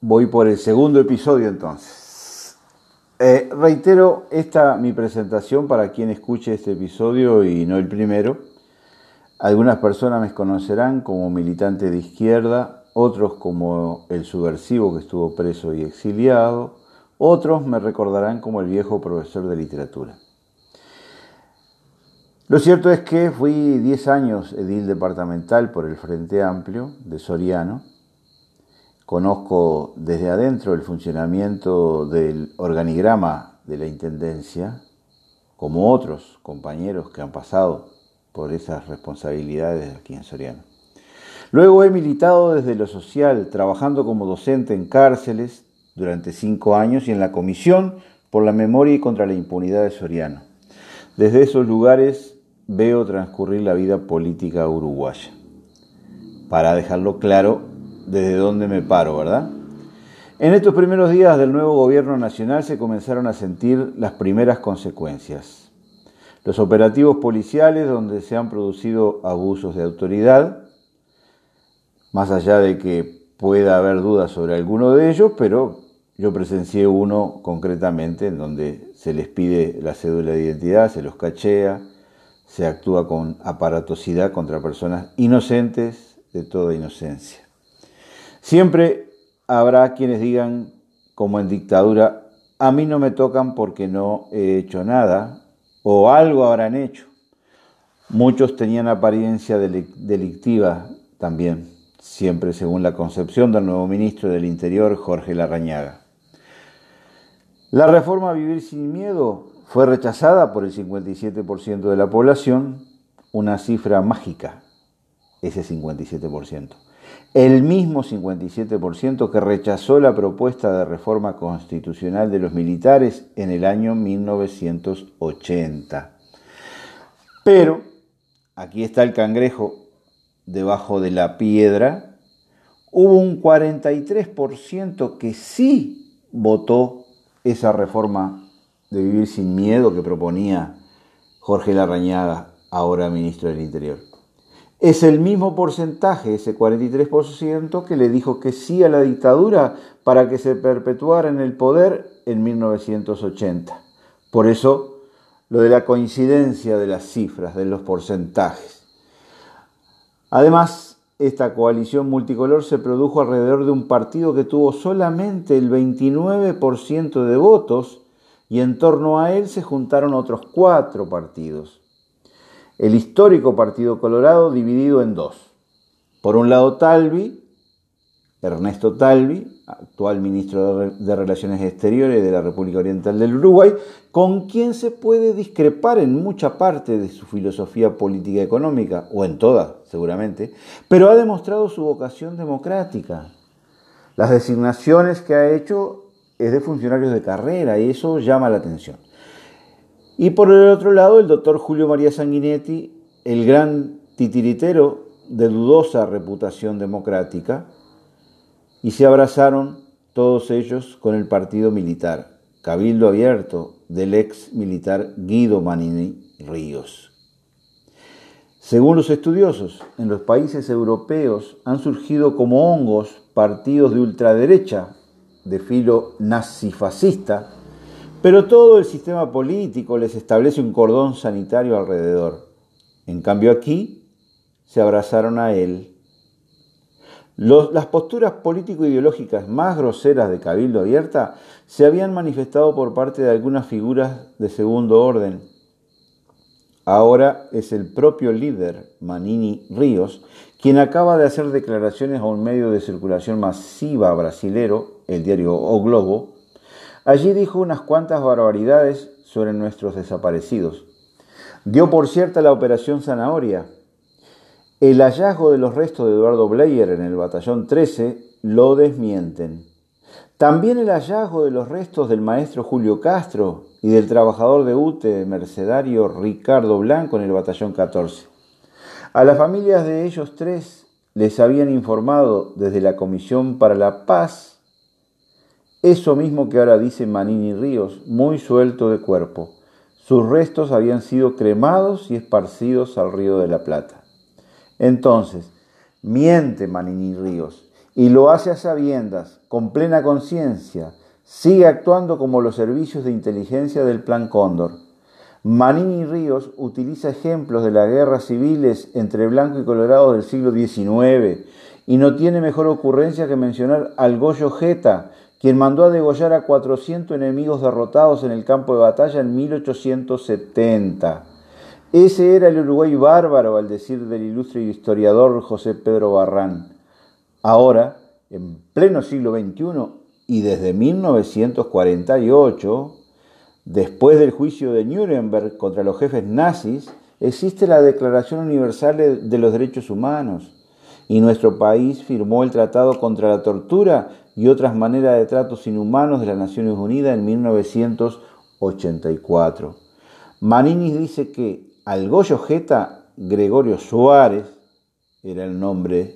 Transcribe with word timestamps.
Voy 0.00 0.26
por 0.26 0.46
el 0.46 0.58
segundo 0.58 1.00
episodio 1.00 1.48
entonces. 1.48 2.56
Eh, 3.18 3.50
reitero 3.50 4.26
esta 4.30 4.76
mi 4.76 4.92
presentación 4.92 5.66
para 5.66 5.90
quien 5.90 6.08
escuche 6.10 6.54
este 6.54 6.70
episodio 6.70 7.42
y 7.42 7.66
no 7.66 7.78
el 7.78 7.88
primero. 7.88 8.38
Algunas 9.40 9.78
personas 9.78 10.20
me 10.20 10.32
conocerán 10.32 11.00
como 11.00 11.28
militante 11.30 11.90
de 11.90 11.98
izquierda, 11.98 12.84
otros 12.94 13.34
como 13.34 14.06
el 14.08 14.24
subversivo 14.24 14.94
que 14.94 15.00
estuvo 15.00 15.34
preso 15.34 15.74
y 15.74 15.82
exiliado, 15.82 16.76
otros 17.18 17.66
me 17.66 17.80
recordarán 17.80 18.40
como 18.40 18.60
el 18.60 18.68
viejo 18.68 19.00
profesor 19.00 19.48
de 19.48 19.56
literatura. 19.56 20.16
Lo 22.46 22.60
cierto 22.60 22.92
es 22.92 23.00
que 23.00 23.32
fui 23.32 23.78
10 23.78 24.06
años 24.06 24.52
edil 24.52 24.86
departamental 24.86 25.72
por 25.72 25.86
el 25.86 25.96
Frente 25.96 26.40
Amplio 26.40 26.92
de 27.04 27.18
Soriano 27.18 27.97
Conozco 29.08 29.94
desde 29.96 30.28
adentro 30.28 30.74
el 30.74 30.82
funcionamiento 30.82 32.04
del 32.04 32.52
organigrama 32.58 33.58
de 33.64 33.78
la 33.78 33.86
Intendencia, 33.86 34.82
como 35.56 35.90
otros 35.90 36.38
compañeros 36.42 37.08
que 37.08 37.22
han 37.22 37.32
pasado 37.32 37.88
por 38.32 38.52
esas 38.52 38.86
responsabilidades 38.86 39.96
aquí 39.96 40.12
en 40.12 40.24
Soriano. 40.24 40.62
Luego 41.52 41.84
he 41.84 41.90
militado 41.90 42.54
desde 42.54 42.74
lo 42.74 42.86
social, 42.86 43.48
trabajando 43.50 44.04
como 44.04 44.26
docente 44.26 44.74
en 44.74 44.90
cárceles 44.90 45.64
durante 45.96 46.34
cinco 46.34 46.76
años 46.76 47.08
y 47.08 47.12
en 47.12 47.18
la 47.18 47.32
Comisión 47.32 48.00
por 48.28 48.44
la 48.44 48.52
Memoria 48.52 48.92
y 48.92 49.00
contra 49.00 49.24
la 49.24 49.32
Impunidad 49.32 49.84
de 49.84 49.90
Soriano. 49.90 50.42
Desde 51.16 51.44
esos 51.44 51.66
lugares 51.66 52.34
veo 52.66 53.06
transcurrir 53.06 53.62
la 53.62 53.72
vida 53.72 54.06
política 54.06 54.68
uruguaya. 54.68 55.30
Para 56.50 56.74
dejarlo 56.74 57.18
claro, 57.18 57.67
desde 58.10 58.36
dónde 58.36 58.68
me 58.68 58.82
paro, 58.82 59.16
¿verdad? 59.16 59.50
En 60.38 60.54
estos 60.54 60.74
primeros 60.74 61.10
días 61.10 61.36
del 61.36 61.52
nuevo 61.52 61.74
gobierno 61.74 62.16
nacional 62.16 62.62
se 62.62 62.78
comenzaron 62.78 63.26
a 63.26 63.32
sentir 63.32 63.94
las 63.96 64.12
primeras 64.12 64.60
consecuencias. 64.60 65.70
Los 66.44 66.60
operativos 66.60 67.16
policiales 67.16 67.88
donde 67.88 68.20
se 68.20 68.36
han 68.36 68.48
producido 68.48 69.20
abusos 69.24 69.74
de 69.74 69.82
autoridad, 69.82 70.64
más 72.12 72.30
allá 72.30 72.58
de 72.60 72.78
que 72.78 73.26
pueda 73.36 73.78
haber 73.78 74.00
dudas 74.00 74.30
sobre 74.30 74.54
alguno 74.54 74.94
de 74.94 75.10
ellos, 75.10 75.32
pero 75.36 75.80
yo 76.16 76.32
presencié 76.32 76.86
uno 76.86 77.40
concretamente 77.42 78.28
en 78.28 78.38
donde 78.38 78.92
se 78.94 79.12
les 79.14 79.28
pide 79.28 79.78
la 79.82 79.94
cédula 79.94 80.32
de 80.32 80.44
identidad, 80.44 80.90
se 80.90 81.02
los 81.02 81.16
cachea, 81.16 81.80
se 82.46 82.66
actúa 82.66 83.06
con 83.06 83.38
aparatosidad 83.42 84.32
contra 84.32 84.62
personas 84.62 85.12
inocentes 85.16 86.16
de 86.32 86.44
toda 86.44 86.74
inocencia. 86.74 87.47
Siempre 88.48 89.10
habrá 89.46 89.92
quienes 89.92 90.20
digan, 90.20 90.72
como 91.14 91.38
en 91.38 91.50
dictadura, 91.50 92.30
a 92.58 92.72
mí 92.72 92.86
no 92.86 92.98
me 92.98 93.10
tocan 93.10 93.54
porque 93.54 93.88
no 93.88 94.28
he 94.32 94.56
hecho 94.56 94.84
nada, 94.84 95.42
o 95.82 96.08
algo 96.08 96.46
habrán 96.46 96.74
hecho. 96.74 97.04
Muchos 98.08 98.56
tenían 98.56 98.88
apariencia 98.88 99.58
delictiva 99.58 100.88
también, 101.18 101.68
siempre 102.00 102.54
según 102.54 102.82
la 102.82 102.94
concepción 102.94 103.52
del 103.52 103.66
nuevo 103.66 103.86
ministro 103.86 104.30
del 104.30 104.46
Interior, 104.46 104.96
Jorge 104.96 105.34
Larrañaga. 105.34 106.00
La 107.70 107.86
reforma 107.86 108.32
Vivir 108.32 108.62
sin 108.62 108.94
Miedo 108.94 109.52
fue 109.66 109.84
rechazada 109.84 110.54
por 110.54 110.64
el 110.64 110.72
57% 110.72 111.80
de 111.90 111.96
la 111.98 112.08
población, 112.08 112.86
una 113.30 113.58
cifra 113.58 114.00
mágica, 114.00 114.62
ese 115.42 115.62
57% 115.62 116.87
el 117.34 117.62
mismo 117.62 118.02
57% 118.02 119.30
que 119.30 119.40
rechazó 119.40 120.00
la 120.00 120.14
propuesta 120.14 120.78
de 120.78 120.84
reforma 120.84 121.36
constitucional 121.36 122.30
de 122.30 122.38
los 122.38 122.52
militares 122.52 123.26
en 123.36 123.50
el 123.50 123.64
año 123.64 123.94
1980. 123.94 126.16
Pero, 127.44 127.82
aquí 128.54 128.82
está 128.82 129.02
el 129.02 129.12
cangrejo 129.12 129.74
debajo 130.46 131.00
de 131.00 131.10
la 131.10 131.38
piedra, 131.38 132.16
hubo 132.90 133.18
un 133.18 133.42
43% 133.42 135.18
que 135.18 135.34
sí 135.34 136.24
votó 136.32 137.04
esa 137.44 137.72
reforma 137.72 138.48
de 138.90 139.02
vivir 139.02 139.26
sin 139.26 139.54
miedo 139.54 139.94
que 139.94 140.02
proponía 140.02 140.76
Jorge 141.40 141.74
Larrañaga, 141.74 142.54
ahora 142.70 143.10
ministro 143.10 143.48
del 143.48 143.60
Interior. 143.60 143.98
Es 144.80 145.02
el 145.02 145.18
mismo 145.18 145.56
porcentaje, 145.56 146.36
ese 146.36 146.56
43%, 146.56 147.84
que 147.84 147.96
le 147.96 148.08
dijo 148.08 148.38
que 148.38 148.52
sí 148.52 148.84
a 148.84 148.88
la 148.88 149.02
dictadura 149.02 149.74
para 150.04 150.28
que 150.28 150.38
se 150.38 150.54
perpetuara 150.54 151.28
en 151.28 151.40
el 151.40 151.56
poder 151.56 152.08
en 152.26 152.44
1980. 152.44 153.76
Por 154.30 154.46
eso, 154.46 155.00
lo 155.48 155.62
de 155.62 155.68
la 155.68 155.84
coincidencia 155.84 156.78
de 156.78 156.86
las 156.86 157.02
cifras, 157.02 157.56
de 157.56 157.64
los 157.64 157.80
porcentajes. 157.80 158.84
Además, 160.30 160.98
esta 161.18 161.54
coalición 161.54 162.08
multicolor 162.08 162.62
se 162.62 162.78
produjo 162.78 163.20
alrededor 163.20 163.64
de 163.64 163.72
un 163.72 163.88
partido 163.88 164.32
que 164.32 164.44
tuvo 164.44 164.72
solamente 164.72 165.58
el 165.58 165.70
29% 165.70 167.24
de 167.24 167.36
votos 167.36 168.02
y 168.48 168.60
en 168.60 168.78
torno 168.78 169.18
a 169.18 169.32
él 169.32 169.48
se 169.48 169.62
juntaron 169.62 170.14
otros 170.14 170.42
cuatro 170.52 171.08
partidos 171.08 171.80
el 172.78 172.94
histórico 172.94 173.56
Partido 173.56 174.00
Colorado 174.00 174.52
dividido 174.52 175.02
en 175.02 175.14
dos. 175.14 175.52
Por 176.22 176.36
un 176.36 176.48
lado 176.48 176.76
Talvi, 176.76 177.44
Ernesto 178.40 178.96
Talvi, 178.96 179.62
actual 179.66 180.20
ministro 180.20 180.90
de 180.90 181.16
Relaciones 181.16 181.60
Exteriores 181.60 182.22
de 182.22 182.30
la 182.30 182.40
República 182.40 182.78
Oriental 182.78 183.18
del 183.18 183.36
Uruguay, 183.36 183.74
con 184.12 184.48
quien 184.48 184.74
se 184.74 184.92
puede 184.92 185.34
discrepar 185.34 185.98
en 185.98 186.22
mucha 186.22 186.56
parte 186.56 186.98
de 186.98 187.08
su 187.08 187.26
filosofía 187.26 187.96
política 187.96 188.42
económica, 188.42 189.08
o 189.12 189.24
en 189.24 189.38
toda, 189.38 189.78
seguramente, 189.84 190.52
pero 190.88 191.10
ha 191.10 191.16
demostrado 191.16 191.68
su 191.68 191.82
vocación 191.82 192.36
democrática. 192.36 193.32
Las 194.14 194.30
designaciones 194.30 195.20
que 195.20 195.34
ha 195.34 195.50
hecho 195.50 196.04
es 196.38 196.52
de 196.52 196.60
funcionarios 196.60 197.12
de 197.12 197.22
carrera 197.22 197.78
y 197.80 197.90
eso 197.90 198.20
llama 198.20 198.48
la 198.48 198.58
atención. 198.58 199.07
Y 200.20 200.30
por 200.30 200.50
el 200.50 200.68
otro 200.68 200.92
lado, 200.92 201.20
el 201.20 201.28
doctor 201.28 201.58
Julio 201.58 201.86
María 201.86 202.10
Sanguinetti, 202.10 202.92
el 203.24 203.46
gran 203.46 204.00
titiritero 204.16 205.06
de 205.28 205.48
dudosa 205.48 206.06
reputación 206.06 206.80
democrática, 206.80 207.66
y 208.82 208.90
se 208.90 209.06
abrazaron 209.06 209.78
todos 210.14 210.50
ellos 210.50 210.98
con 211.00 211.14
el 211.14 211.28
partido 211.28 211.70
militar, 211.70 212.40
Cabildo 212.62 213.06
Abierto, 213.06 213.76
del 213.88 214.12
ex 214.12 214.52
militar 214.52 215.14
Guido 215.16 215.60
Manini 215.60 216.34
Ríos. 216.40 217.12
Según 218.58 218.96
los 218.96 219.10
estudiosos, 219.10 219.84
en 219.98 220.08
los 220.08 220.22
países 220.22 220.68
europeos 220.68 221.58
han 221.64 221.78
surgido 221.78 222.34
como 222.34 222.74
hongos 222.74 223.22
partidos 223.34 223.94
de 223.94 224.00
ultraderecha, 224.00 224.96
de 225.44 225.60
filo 225.60 226.14
nazifascista, 226.18 227.57
pero 228.22 228.46
todo 228.46 228.78
el 228.78 228.84
sistema 228.84 229.30
político 229.30 229.96
les 229.96 230.14
establece 230.14 230.60
un 230.60 230.72
cordón 230.72 231.14
sanitario 231.14 231.76
alrededor. 231.76 232.48
En 233.06 233.22
cambio 233.22 233.50
aquí 233.50 234.08
se 234.64 234.80
abrazaron 234.80 235.38
a 235.38 235.54
él. 235.54 235.94
las 237.36 237.86
posturas 237.86 238.32
político-ideológicas 238.42 239.48
más 239.48 239.78
groseras 239.78 240.28
de 240.28 240.40
Cabildo 240.40 240.80
Abierta 240.80 241.36
se 241.66 241.86
habían 241.86 242.12
manifestado 242.12 242.74
por 242.74 242.94
parte 242.94 243.22
de 243.22 243.30
algunas 243.30 243.66
figuras 243.66 244.26
de 244.38 244.48
segundo 244.48 245.00
orden. 245.02 245.40
Ahora 246.84 247.48
es 247.52 247.72
el 247.72 247.92
propio 247.92 248.32
líder, 248.32 248.96
Manini 249.00 249.66
Ríos, 249.70 250.24
quien 250.60 250.78
acaba 250.78 251.16
de 251.18 251.26
hacer 251.26 251.50
declaraciones 251.50 252.20
a 252.20 252.24
un 252.24 252.42
medio 252.42 252.70
de 252.70 252.80
circulación 252.80 253.38
masiva 253.38 254.12
brasilero, 254.14 255.02
el 255.06 255.22
diario 255.22 255.54
O 255.54 255.82
Globo, 255.82 256.37
Allí 257.08 257.32
dijo 257.32 257.60
unas 257.60 257.80
cuantas 257.80 258.22
barbaridades 258.22 259.10
sobre 259.24 259.54
nuestros 259.54 259.94
desaparecidos. 259.94 260.84
Dio 261.64 261.88
por 261.88 262.06
cierta 262.06 262.42
la 262.42 262.52
operación 262.52 263.00
Zanahoria. 263.00 263.64
El 264.78 265.00
hallazgo 265.00 265.50
de 265.50 265.56
los 265.56 265.74
restos 265.74 266.06
de 266.06 266.12
Eduardo 266.12 266.50
Blair 266.50 266.90
en 266.90 267.00
el 267.00 267.16
batallón 267.16 267.66
13 267.66 268.18
lo 268.42 268.76
desmienten. 268.76 269.64
También 270.36 270.76
el 270.76 270.90
hallazgo 270.90 271.46
de 271.46 271.50
los 271.50 271.68
restos 271.70 272.10
del 272.10 272.20
maestro 272.20 272.62
Julio 272.62 273.00
Castro 273.00 273.64
y 273.80 273.88
del 273.88 274.06
trabajador 274.06 274.66
de 274.66 274.74
UTE 274.74 275.24
mercedario 275.24 276.08
Ricardo 276.08 276.78
Blanco 276.78 277.16
en 277.16 277.22
el 277.22 277.32
batallón 277.32 277.72
14. 277.72 278.26
A 279.14 279.24
las 279.24 279.38
familias 279.38 279.86
de 279.86 280.04
ellos 280.04 280.36
tres 280.36 280.86
les 281.14 281.40
habían 281.40 281.70
informado 281.70 282.52
desde 282.56 282.82
la 282.82 282.96
Comisión 282.96 283.58
para 283.58 283.74
la 283.74 284.04
Paz 284.04 284.57
eso 285.82 286.16
mismo 286.16 286.48
que 286.48 286.58
ahora 286.58 286.78
dice 286.78 287.06
Manini 287.06 287.54
Ríos, 287.54 288.02
muy 288.06 288.38
suelto 288.38 288.90
de 288.90 288.98
cuerpo. 288.98 289.50
Sus 289.96 290.28
restos 290.28 290.72
habían 290.72 291.02
sido 291.02 291.36
cremados 291.36 292.10
y 292.10 292.16
esparcidos 292.16 292.98
al 292.98 293.12
río 293.12 293.38
de 293.38 293.46
la 293.46 293.62
Plata. 293.62 294.02
Entonces, 294.78 295.50
miente 296.02 296.66
Manini 296.66 297.14
Ríos 297.14 297.68
y 297.94 298.08
lo 298.08 298.30
hace 298.30 298.50
a 298.50 298.56
sabiendas, 298.56 299.40
con 299.48 299.72
plena 299.72 300.02
conciencia, 300.02 300.94
sigue 301.24 301.66
actuando 301.66 302.16
como 302.16 302.40
los 302.40 302.56
servicios 302.56 303.04
de 303.04 303.10
inteligencia 303.10 303.84
del 303.84 304.02
Plan 304.02 304.28
Cóndor. 304.28 304.72
Manini 305.44 306.04
Ríos 306.04 306.50
utiliza 306.56 307.10
ejemplos 307.10 307.64
de 307.64 307.70
las 307.70 307.88
guerras 307.88 308.24
civiles 308.24 308.88
entre 308.94 309.26
blanco 309.28 309.58
y 309.60 309.64
colorado 309.64 310.12
del 310.12 310.22
siglo 310.22 310.52
XIX 310.52 311.46
y 311.86 311.96
no 311.96 312.16
tiene 312.16 312.40
mejor 312.40 312.66
ocurrencia 312.66 313.28
que 313.28 313.36
mencionar 313.36 313.92
al 313.96 314.18
Goyo 314.18 314.50
Jeta, 314.50 315.12
quien 315.40 315.56
mandó 315.56 315.84
a 315.84 315.90
degollar 315.90 316.32
a 316.32 316.44
400 316.44 317.16
enemigos 317.16 317.62
derrotados 317.62 318.24
en 318.24 318.32
el 318.32 318.44
campo 318.44 318.74
de 318.74 318.80
batalla 318.80 319.20
en 319.20 319.36
1870. 319.36 321.24
Ese 321.92 322.34
era 322.36 322.48
el 322.48 322.58
Uruguay 322.58 322.96
bárbaro, 322.96 323.56
al 323.56 323.68
decir 323.68 324.08
del 324.08 324.22
ilustre 324.22 324.62
historiador 324.62 325.40
José 325.40 325.74
Pedro 325.74 326.14
Barrán. 326.14 326.72
Ahora, 327.42 327.98
en 328.30 328.58
pleno 328.72 329.02
siglo 329.02 329.32
XXI 329.32 329.64
y 330.26 330.40
desde 330.42 330.74
1948, 330.74 332.94
después 333.64 334.18
del 334.18 334.32
juicio 334.32 334.72
de 334.72 334.84
Nuremberg 334.84 335.56
contra 335.56 335.84
los 335.84 335.98
jefes 335.98 336.24
nazis, 336.24 336.92
existe 337.20 337.66
la 337.66 337.80
Declaración 337.80 338.40
Universal 338.40 339.30
de 339.30 339.38
los 339.38 339.52
Derechos 339.52 339.88
Humanos 339.88 340.52
y 341.08 341.20
nuestro 341.20 341.58
país 341.58 342.02
firmó 342.02 342.44
el 342.44 342.50
Tratado 342.50 343.00
contra 343.00 343.30
la 343.30 343.42
Tortura 343.42 344.10
y 344.38 344.46
otras 344.46 344.76
maneras 344.76 345.18
de 345.18 345.26
tratos 345.26 345.66
inhumanos 345.66 346.20
de 346.20 346.26
las 346.26 346.38
Naciones 346.38 346.74
Unidas 346.74 347.18
en 347.18 347.24
1984. 347.24 349.74
Manini 350.38 350.92
dice 350.92 351.32
que 351.32 351.72
al 351.84 352.08
Goyo 352.08 352.38
Jeta, 352.38 353.06
Gregorio 353.16 353.78
Suárez 353.78 354.44
era 355.24 355.44
el 355.44 355.58
nombre, 355.58 356.14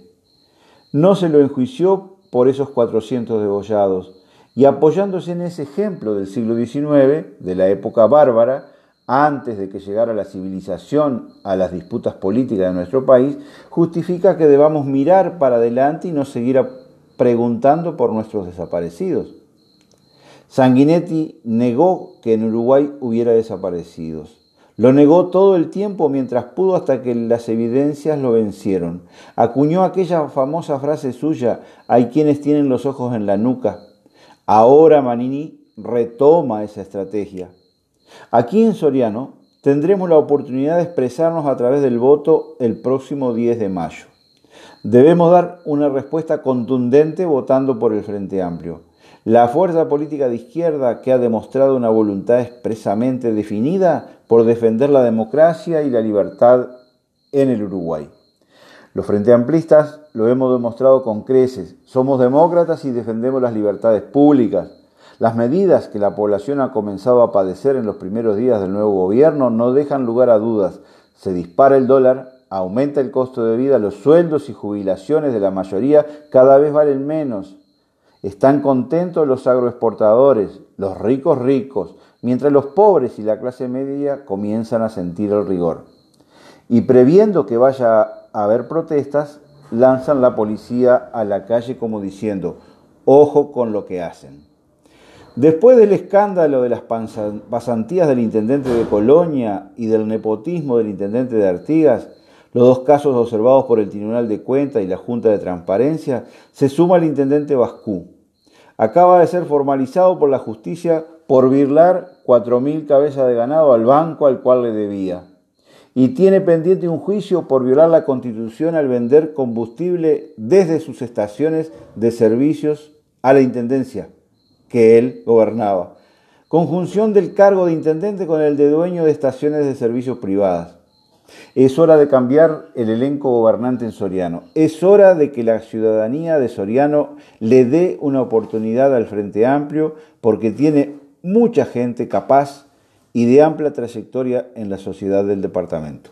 no 0.93 1.17
se 1.17 1.29
lo 1.29 1.41
enjuició 1.41 2.19
por 2.31 2.47
esos 2.47 2.71
400 2.71 3.41
degollados, 3.41 4.23
y 4.55 4.67
apoyándose 4.67 5.33
en 5.33 5.41
ese 5.41 5.65
ejemplo 5.65 6.15
del 6.15 6.29
siglo 6.29 6.55
XIX, 6.55 7.41
de 7.41 7.55
la 7.57 7.71
época 7.71 8.07
bárbara, 8.07 8.69
antes 9.09 9.59
de 9.59 9.69
que 9.69 9.81
llegara 9.81 10.15
la 10.15 10.25
civilización 10.25 11.31
a 11.43 11.57
las 11.57 11.73
disputas 11.73 12.15
políticas 12.15 12.69
de 12.69 12.75
nuestro 12.75 13.05
país, 13.05 13.37
justifica 13.69 14.37
que 14.37 14.47
debamos 14.47 14.87
mirar 14.87 15.39
para 15.39 15.57
adelante 15.57 16.07
y 16.07 16.13
no 16.13 16.25
seguir 16.25 16.57
preguntando 17.23 17.97
por 17.97 18.13
nuestros 18.13 18.47
desaparecidos. 18.47 19.29
Sanguinetti 20.49 21.41
negó 21.45 22.15
que 22.21 22.33
en 22.33 22.43
Uruguay 22.43 22.93
hubiera 22.99 23.31
desaparecidos. 23.31 24.41
Lo 24.77 24.93
negó 24.93 25.29
todo 25.29 25.55
el 25.55 25.71
tiempo 25.71 26.09
mientras 26.09 26.47
pudo 26.47 26.75
hasta 26.75 27.01
que 27.01 27.15
las 27.15 27.49
evidencias 27.49 28.19
lo 28.19 28.33
vencieron. 28.33 29.03
Acuñó 29.37 29.85
aquella 29.85 30.27
famosa 30.31 30.81
frase 30.81 31.13
suya, 31.13 31.61
hay 31.87 32.07
quienes 32.07 32.41
tienen 32.41 32.69
los 32.69 32.87
ojos 32.87 33.15
en 33.15 33.25
la 33.25 33.37
nuca. 33.37 33.79
Ahora 34.45 35.01
Manini 35.01 35.61
retoma 35.77 36.65
esa 36.65 36.83
estrategia. 36.83 37.51
Aquí 38.33 38.65
en 38.65 38.75
Soriano 38.75 39.35
tendremos 39.63 40.11
la 40.11 40.19
oportunidad 40.19 40.79
de 40.79 40.83
expresarnos 40.83 41.47
a 41.47 41.57
través 41.57 41.83
del 41.83 42.01
voto 42.01 42.57
el 42.59 42.83
próximo 42.83 43.33
10 43.33 43.61
de 43.61 43.69
mayo. 43.69 44.12
Debemos 44.83 45.31
dar 45.31 45.61
una 45.65 45.89
respuesta 45.89 46.43
contundente 46.43 47.25
votando 47.27 47.79
por 47.79 47.93
el 47.93 48.03
Frente 48.03 48.43
Amplio. 48.43 48.81
La 49.25 49.47
fuerza 49.49 49.89
política 49.89 50.29
de 50.29 50.37
izquierda 50.37 51.01
que 51.01 51.13
ha 51.13 51.19
demostrado 51.19 51.77
una 51.77 51.89
voluntad 51.89 52.41
expresamente 52.41 53.33
definida 53.33 54.09
por 54.27 54.45
defender 54.45 54.91
la 54.91 55.05
democracia 55.05 55.83
y 55.83 55.91
la 55.91 56.01
libertad 56.01 56.67
en 57.31 57.49
el 57.49 57.63
Uruguay. 57.63 58.11
Los 58.95 59.07
Frente 59.07 59.33
Amplistas 59.33 60.01
lo 60.13 60.29
hemos 60.29 60.53
demostrado 60.53 61.03
con 61.03 61.23
creces. 61.23 61.77
Somos 61.85 62.21
demócratas 62.21 62.85
y 62.85 62.91
defendemos 62.91 63.41
las 63.41 63.55
libertades 63.55 64.03
públicas. 64.03 64.71
Las 65.19 65.37
medidas 65.37 65.89
que 65.89 65.99
la 65.99 66.15
población 66.15 66.61
ha 66.61 66.73
comenzado 66.73 67.23
a 67.23 67.33
padecer 67.33 67.77
en 67.77 67.87
los 67.87 67.97
primeros 67.97 68.37
días 68.37 68.61
del 68.61 68.73
nuevo 68.73 68.93
gobierno 68.93 69.51
no 69.51 69.73
dejan 69.73 70.05
lugar 70.05 70.31
a 70.31 70.39
dudas. 70.39 70.81
Se 71.15 71.33
dispara 71.33 71.77
el 71.77 71.87
dólar, 71.87 72.32
aumenta 72.53 73.01
el 73.01 73.11
costo 73.11 73.47
de 73.47 73.57
vida, 73.57 73.79
los 73.79 73.95
sueldos 73.95 74.51
y 74.51 74.53
jubilaciones 74.53 75.33
de 75.33 75.41
la 75.41 75.51
mayoría 75.51 76.05
cada 76.31 76.59
vez 76.59 76.71
valen 76.71 77.07
menos. 77.07 77.57
Están 78.23 78.61
contentos 78.61 79.27
los 79.27 79.47
agroexportadores, 79.47 80.61
los 80.77 80.99
ricos 80.99 81.39
ricos, 81.39 81.97
mientras 82.21 82.53
los 82.53 82.67
pobres 82.67 83.19
y 83.19 83.23
la 83.23 83.41
clase 83.41 83.69
media 83.69 84.27
comienzan 84.27 84.83
a 84.83 84.91
sentir 84.91 85.33
el 85.33 85.47
rigor. 85.47 85.87
Y 86.69 86.83
previendo 86.83 87.47
que 87.47 87.57
vaya 87.57 88.03
a 88.03 88.45
haber 88.45 88.69
protestas, 88.69 89.41
lanzan 89.71 90.21
la 90.21 90.37
policía 90.37 90.97
a 90.97 91.25
la 91.25 91.47
calle 91.47 91.79
como 91.79 92.03
diciendo, 92.03 92.59
ojo 93.07 93.51
con 93.51 93.73
lo 93.73 93.87
que 93.87 94.03
hacen. 94.03 94.47
Después 95.37 95.79
del 95.79 95.93
escándalo 95.93 96.61
de 96.61 96.69
las 96.69 96.83
pasantías 96.83 98.07
del 98.09 98.19
intendente 98.19 98.69
de 98.69 98.85
Colonia 98.85 99.71
y 99.75 99.87
del 99.87 100.07
nepotismo 100.07 100.77
del 100.77 100.91
intendente 100.91 101.37
de 101.37 101.49
Artigas, 101.49 102.09
los 102.53 102.69
dos 102.69 102.79
casos 102.81 103.17
observados 103.17 103.65
por 103.65 103.81
el 103.81 103.89
Tribunal 103.89 104.29
de 104.29 104.43
Cuentas 104.43 104.83
y 104.83 104.87
la 104.87 104.97
Junta 104.97 105.31
de 105.31 105.39
Transparencia, 105.39 106.25
se 106.53 106.69
suma 106.69 106.99
el 106.99 107.05
intendente 107.05 107.55
Bascú. 107.55 108.09
Acaba 108.77 109.21
de 109.21 109.27
ser 109.27 109.45
formalizado 109.45 110.19
por 110.19 110.29
la 110.29 110.39
justicia 110.39 111.07
por 111.27 111.49
virlar 111.49 112.13
4.000 112.27 112.87
cabezas 112.87 113.27
de 113.27 113.35
ganado 113.35 113.73
al 113.73 113.85
banco 113.85 114.27
al 114.27 114.43
cual 114.43 114.63
le 114.63 114.73
debía. 114.73 115.25
Y 115.95 116.09
tiene 116.09 116.41
pendiente 116.41 116.89
un 116.89 116.99
juicio 116.99 117.49
por 117.49 117.65
violar 117.65 117.91
la 117.91 118.05
constitución 118.05 118.75
al 118.75 118.89
vender 118.89 119.35
combustible 119.35 120.33
desde 120.37 120.81
sus 120.81 121.03
estaciones 121.03 121.73
de 121.97 122.11
servicios 122.11 122.93
a 123.23 123.33
la 123.33 123.41
Intendencia 123.41 124.09
que 124.69 124.99
él 124.99 125.23
gobernaba. 125.27 125.97
Conjunción 126.49 127.13
del 127.13 127.35
cargo 127.35 127.67
de 127.67 127.73
intendente 127.73 128.27
con 128.27 128.41
el 128.41 128.57
de 128.57 128.69
dueño 128.69 129.05
de 129.05 129.11
estaciones 129.11 129.65
de 129.65 129.75
servicios 129.75 130.19
privadas. 130.19 130.82
Es 131.55 131.79
hora 131.79 131.97
de 131.97 132.09
cambiar 132.09 132.67
el 132.75 132.89
elenco 132.89 133.31
gobernante 133.31 133.85
en 133.85 133.93
Soriano. 133.93 134.45
Es 134.55 134.83
hora 134.83 135.15
de 135.15 135.31
que 135.33 135.43
la 135.43 135.61
ciudadanía 135.61 136.39
de 136.39 136.49
Soriano 136.49 137.17
le 137.41 137.65
dé 137.65 137.99
una 138.01 138.23
oportunidad 138.23 138.95
al 138.95 139.07
Frente 139.07 139.47
Amplio 139.47 139.97
porque 140.21 140.51
tiene 140.51 140.97
mucha 141.23 141.65
gente 141.65 142.09
capaz 142.09 142.67
y 143.13 143.27
de 143.27 143.43
amplia 143.43 143.73
trayectoria 143.73 144.49
en 144.55 144.71
la 144.71 144.79
sociedad 144.79 145.25
del 145.25 145.43
departamento. 145.43 146.11